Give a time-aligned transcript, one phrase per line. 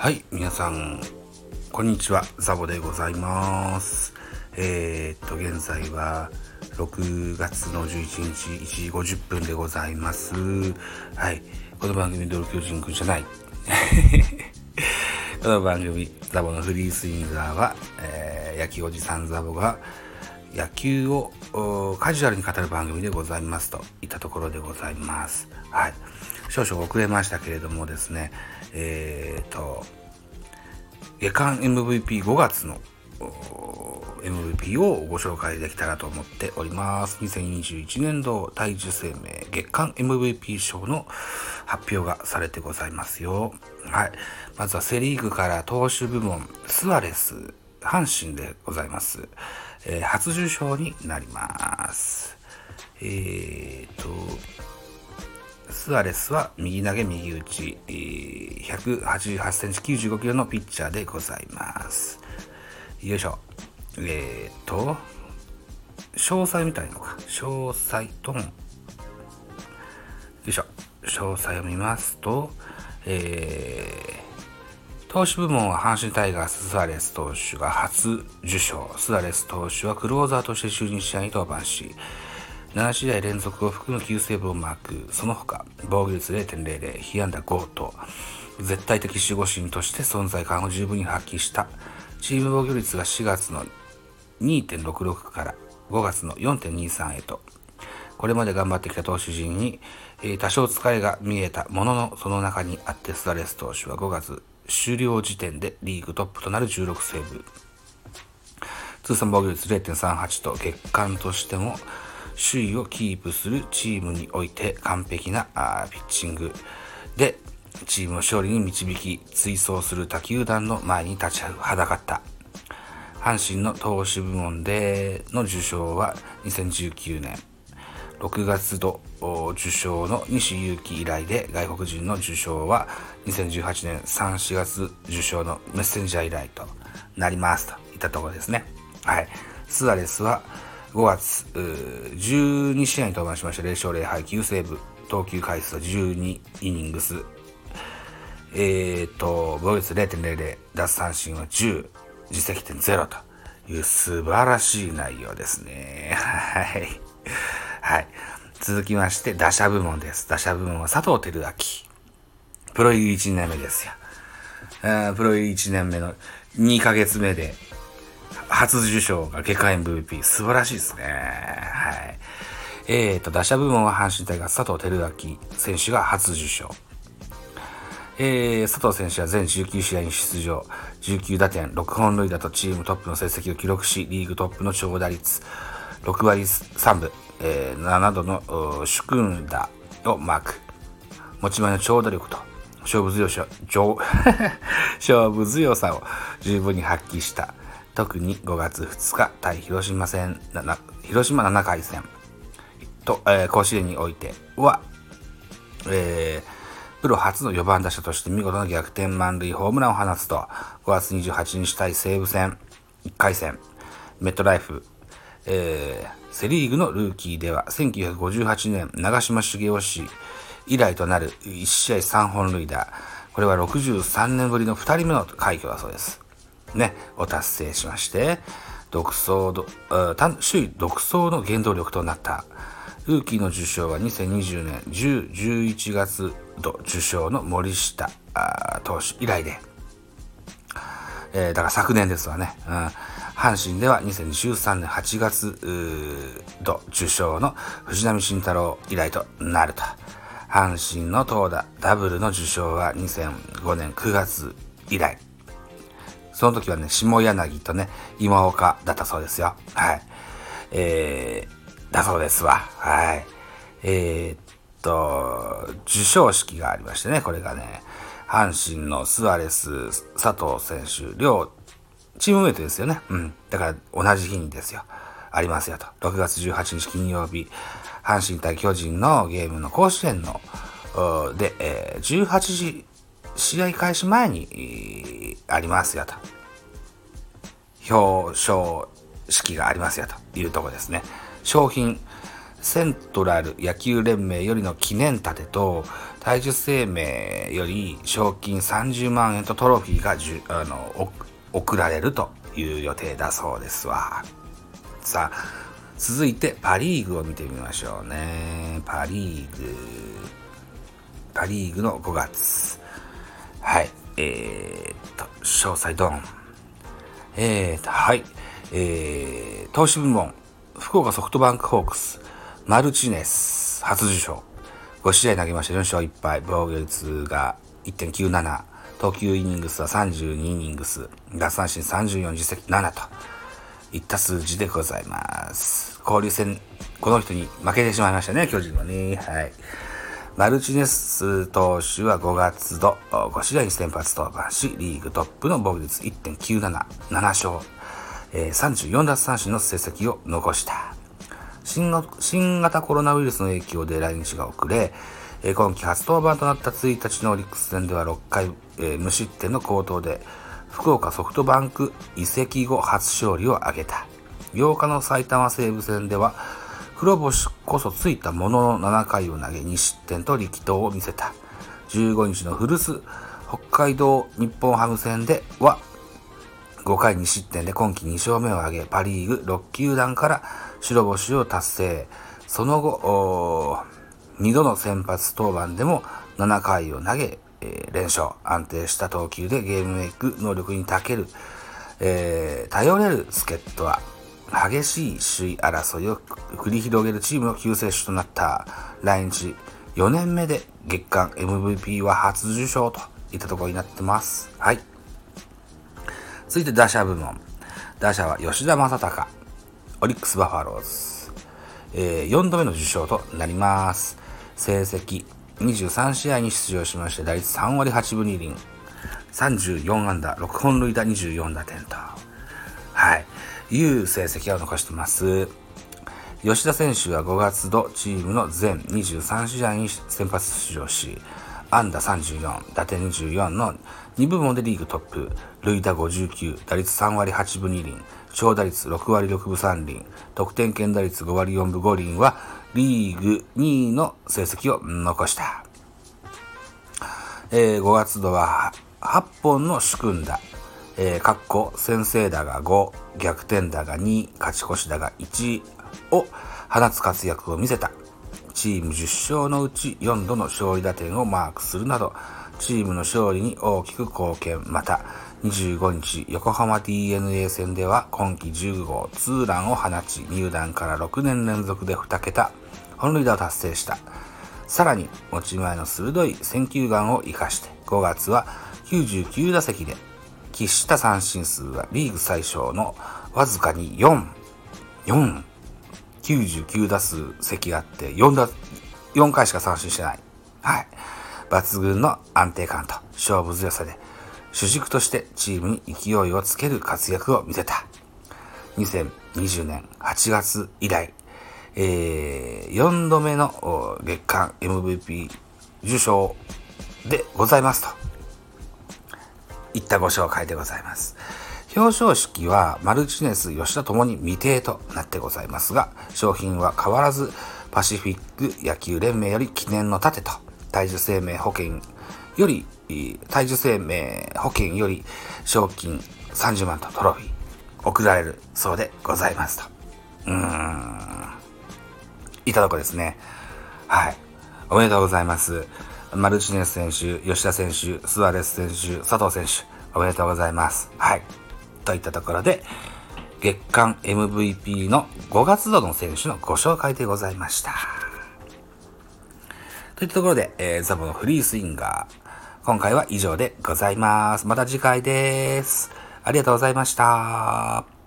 [0.00, 1.00] はい、皆さん、
[1.72, 4.14] こんにちは、ザボでございます。
[4.56, 6.30] えー、っと、現在は
[6.76, 8.48] 6月の11日
[8.92, 10.36] 1時50分でございます。
[11.16, 11.42] はい、
[11.80, 13.24] この番組、ドル巨人くんじゃない。
[15.42, 19.80] この番組、ザボのフリースインガーは、えー、野球おじさんザボが
[20.54, 21.32] 野球を
[21.98, 25.48] カジュアルに語る番組でございますといったところでございます。
[25.72, 25.94] はい。
[26.48, 28.30] 少々遅れましたけれどもですね、
[28.72, 29.84] えー、と、
[31.20, 32.80] 月間 MVP5 月の
[34.22, 37.18] MVP をご紹介できたらと思っております。
[37.24, 41.06] 2021年度体重生命月間 MVP 賞の
[41.66, 43.52] 発表がされてございますよ。
[43.84, 44.12] はい。
[44.56, 49.28] まずはセリーグから投手部門、スアレス、阪神でございます。
[49.86, 52.36] えー、初受賞になります。
[53.00, 54.08] えーと、
[55.70, 62.20] スアレスは右投げ右打ち、188センチ95キロのピッチャーでございます。
[63.02, 63.38] よいしょ。
[63.98, 64.96] えーと、
[66.14, 67.16] 詳細みたいのか。
[67.28, 68.46] 詳細とも、よ
[70.46, 70.64] いしょ。
[71.02, 72.50] 詳細を見ますと、
[73.06, 78.90] えー、投手部門は阪神タイガーススアレス投手が初受賞。
[78.96, 81.94] スアレス投手はクローザーとして就任試合に登板し、
[82.74, 85.08] 7試合連続を含む9セーブをマーク。
[85.12, 87.94] その他、防御率0.00、被安打5と、
[88.60, 91.66] 絶対的守護神として存在感を十分に発揮した。
[92.20, 93.64] チーム防御率が4月の
[94.42, 95.54] 2.66から
[95.90, 97.40] 5月の4.23へと、
[98.18, 99.80] これまで頑張ってきた投手陣に、
[100.22, 107.44] えー、多少疲れが見えたものの、その中にあってスアレス投手は5月終了時点でリーグトップとなる16セーブ。
[109.02, 111.76] 通算防御率0.38と月間としても
[112.38, 115.46] 首位をキープするチームにおいて完璧な
[115.90, 116.54] ピッチング。
[117.16, 117.36] で
[117.86, 122.22] チームを勝利に導き追走する他球団の前に立ちはだかった。
[123.20, 127.36] 阪神の投手部門での受賞は2019年。
[128.20, 129.00] 6月度
[129.52, 132.88] 受賞の西勇輝以来で外国人の受賞は
[133.26, 134.00] 2018年。
[134.00, 136.66] 3、4月受賞のメッセンジャー以来と
[137.16, 137.66] なります。
[137.68, 138.64] といったところですね。
[139.04, 139.28] はい。
[139.68, 140.42] スアレスは
[140.92, 144.78] 5月12試合に登板しました0勝0敗9セーブ
[145.08, 147.14] 投球回数は12イニングス
[148.54, 151.86] えっ、と防御率0.00奪三振は10
[152.30, 153.16] 実績点0と
[153.70, 156.12] いう素晴らしい内容ですね。
[156.14, 156.88] はい。
[157.80, 158.06] はい。
[158.60, 160.28] 続きまして、打者部門です。
[160.28, 162.74] 打者部門は佐藤輝明。
[162.74, 163.92] プロ入り1年目ですよ。
[165.14, 166.14] プロ入り1年目の
[166.58, 167.54] 2ヶ月目で、
[168.58, 170.20] 初受賞が月間 MVP。
[170.24, 171.04] 素晴らしいですね。
[171.04, 172.18] はい。
[172.88, 176.68] えーと、打者部門は阪神タイガー佐藤輝明選手が初受賞。
[178.18, 180.66] えー、佐藤選手は全19試合に出場、
[181.02, 185.40] 19打点、6本塁打とチームトップの成績を記録し、リーグトップの長打率、
[186.02, 188.42] 6割3分、えー、7度の
[188.84, 189.68] 主君打
[190.04, 190.54] をマーク。
[191.42, 192.38] 持ち前の長打力と
[192.80, 193.46] 勝負強さ
[194.96, 196.02] 勝負強さを
[196.40, 197.54] 十分に発揮した。
[197.98, 200.40] 特に5月2日対広島戦、
[201.02, 202.04] 広島7回戦
[203.04, 204.80] と、えー、甲子園においては、
[205.90, 210.46] えー、プロ初の4番打者として見事な逆転満塁ホームランを放つと、
[210.84, 212.56] 5月28日対西武戦
[213.04, 213.58] 1回戦、
[214.20, 214.84] メットライフ
[215.46, 220.04] えー、セリーグのルーキーでは1958年長嶋茂雄氏
[220.68, 222.92] 以来となる1試合3本塁打。
[223.32, 226.27] これは63年ぶりの2人目の快挙だそうです。
[226.74, 228.38] ね、を達成しまして、
[228.90, 229.52] 独走
[230.40, 232.44] 首位独走の原動力となった。
[233.06, 238.10] ルーキーの受賞は2020年10、11月度受賞の森下
[238.84, 239.58] 投手以来で、
[241.32, 242.54] えー、だから昨年ですわね。
[242.68, 242.88] うん
[243.38, 249.84] 阪神では2013年8月度受賞の藤波慎太郎以来となると。
[250.50, 254.56] 阪神の投打ダブルの受賞は2005年9月
[254.90, 255.18] 以来。
[256.38, 257.88] その時はね、下柳とね、
[258.20, 259.56] 今岡だったそうですよ。
[259.74, 260.02] はい。
[260.70, 262.58] えー、だそうですわ。
[262.76, 263.26] はい。
[263.82, 264.38] えー、っ
[264.80, 267.82] と、受賞式がありましてね、これがね、
[268.28, 271.50] 阪神のスアレス佐藤選手、両
[272.20, 273.00] チームメイトですよね。
[273.08, 273.34] うん。
[273.50, 274.84] だから同じ日にですよ。
[275.32, 275.86] ありますよと。
[276.08, 277.48] 6月18日金曜日、
[278.04, 280.40] 阪神対巨人のゲームの甲子園の、
[281.36, 282.84] で、えー、18時、
[283.38, 286.14] 試合開始前に、ありますよと。
[287.90, 288.88] 表彰
[289.30, 291.02] 式がありますよというとこですね。
[291.44, 291.98] 商品、
[292.60, 295.84] セントラル野球連盟よりの記念盾と、
[296.20, 301.10] 体重生命より賞金30万円とトロフィーがじゅあの
[301.52, 304.24] 送られるという予定だそうですわ。
[305.00, 305.36] さあ、
[305.96, 308.82] 続いてパリーグを見てみましょうね。
[308.84, 309.74] パリーグ。
[311.32, 312.77] パリーグの5月。
[313.68, 313.90] はい。
[314.16, 316.22] えー、っと、詳細ドン。
[317.36, 318.24] えー、っと、はい。
[318.72, 320.32] えー、投資部門、
[320.78, 322.18] 福岡ソフトバンクホークス、
[322.64, 324.42] マルチネス、初受賞。
[325.04, 326.40] 5試合投げました4勝1敗。
[326.40, 328.62] 防御率が1.97。
[329.00, 331.10] 投球イニングスは32イニングス。
[331.34, 333.02] 奪三振34、実績7と。
[333.92, 336.00] いった数字でございます。
[336.06, 336.58] 交流戦、
[337.02, 339.16] この人に負けてしまいましたね、巨人はね。
[339.16, 339.52] はい。
[340.38, 347.56] マルチネス投手は5月度5試合に先発登板し、リーグトップの防御率1.97、7勝、
[348.32, 350.94] えー、34奪三振の成績を残した。
[351.64, 354.92] 新型コロナウイルスの影響で来日が遅れ、
[355.42, 360.20] えー、今季初登板となった1日のオリックス戦では6回、えー、無失点の好投で、
[360.70, 364.06] 福岡ソフトバンク移籍後初勝利を挙げた。
[364.54, 366.32] 8日の埼玉西武戦では、
[366.98, 371.32] 黒星こそついたものの7回を投げ2失点と力投を見せた。
[371.90, 373.00] 15日の古巣、
[373.46, 375.78] 北海道日本ハム戦では、
[376.78, 380.42] 5回2失点で今季2勝目を挙げ、パリーグ6球団から
[380.80, 382.08] 白星を達成。
[382.48, 383.78] その後、
[384.40, 386.02] 2度の先発登板でも
[386.38, 391.28] 7回を投げ、えー、連勝、安定した投球でゲームメイク能力に長ける、
[392.00, 394.00] えー、頼れる助っ人は、
[394.50, 396.16] 激しい首位争いを
[396.56, 398.66] 繰り広げるチームの救世主となった
[399.02, 399.54] 来日
[399.96, 403.00] 4年目で月間 MVP は初受賞と
[403.32, 404.50] いったところになってます。
[404.58, 404.78] はい。
[406.48, 407.40] 続いて打者部門。
[408.00, 409.26] 打者は吉田正尚、
[410.00, 411.32] オリックスバファローズ。
[411.94, 414.18] えー、4度目の受賞となります。
[414.56, 415.24] 成績
[415.56, 418.54] 23試合に出場しまして、打率3割8分2厘、
[419.32, 421.96] 34安打、6本塁打24打点と、
[423.70, 425.48] いう成績を残してます。
[426.42, 431.18] 吉田選手は5月度チームの全23試合に先発出場し、
[431.70, 433.74] 安打34、打点24の
[434.16, 435.30] 2部門でリーグトップ、
[435.62, 437.96] 塁打59、打率3割8分2厘、
[438.32, 442.36] 長打率6割6分3厘、得点圏打率5割4分5厘は
[442.74, 445.64] リーグ2位の成績を残した。
[447.50, 450.38] えー、5月度は8本の主君打、
[451.00, 455.62] えー、かっこ先制打が5、逆転打が2、勝ち越し打が1
[456.10, 456.26] を
[456.68, 457.92] 放つ活躍を見せた。
[458.52, 462.12] チーム10勝のうち4度の勝利打点をマークするなど、
[462.58, 464.64] チームの勝利に大きく貢献。
[464.66, 465.02] また、
[465.44, 472.50] 25日、横浜 DeNA 戦では今季10号ツーランを放ち、入団から6年連続で2桁
[472.96, 473.98] 本塁打を達成した。
[474.66, 478.48] さらに、持ち前の鋭い選球眼を活かして、5月は
[478.86, 480.07] 99打席で、
[480.58, 482.96] 喫した三振数はリーグ最小の
[483.32, 484.26] わずかに4、
[485.06, 485.42] 4、
[486.22, 488.48] 99打数席あって4打、
[489.14, 490.18] 4回しか三振してない。
[490.62, 490.86] はい。
[491.48, 493.96] 抜群の安定感と勝負強さで、
[494.50, 497.86] 主軸としてチームに勢いをつける活躍を見せた。
[498.76, 501.12] 2020年8月以来、
[501.76, 505.30] えー、4度目の月間 MVP
[505.84, 506.34] 受賞
[507.08, 508.07] でございますと。
[509.74, 511.16] いったご紹介でございます。
[511.76, 517.32] 表彰式はマルチネス吉田ともに未定となってございますが、商品は変わらず
[517.70, 520.32] パシフィック野球連盟より記念の盾と、
[520.72, 521.80] 体重生命保険
[522.36, 522.66] より、
[523.28, 525.04] 体重生命保険より
[525.44, 525.98] 賞金
[526.32, 527.30] 30万とトロフィー
[527.84, 529.64] 贈られるそうでございますと。
[530.26, 531.32] うーん。
[532.46, 533.18] いただこですね。
[533.88, 534.16] はい。
[534.70, 535.66] おめでとうございます。
[536.14, 540.90] マルチネス選手、吉田選手、スアレス選手、佐藤選手、おめでとうございます。
[540.98, 541.22] はい。
[541.84, 542.62] といったところで、
[543.40, 547.72] 月間 MVP の5月度の選手のご紹介でございました。
[549.96, 552.64] といったところで、えー、ザボのフリースインガー。
[552.64, 554.46] 今回は以上でございます。
[554.46, 555.90] また次回です。
[556.22, 557.97] ありがとうございました。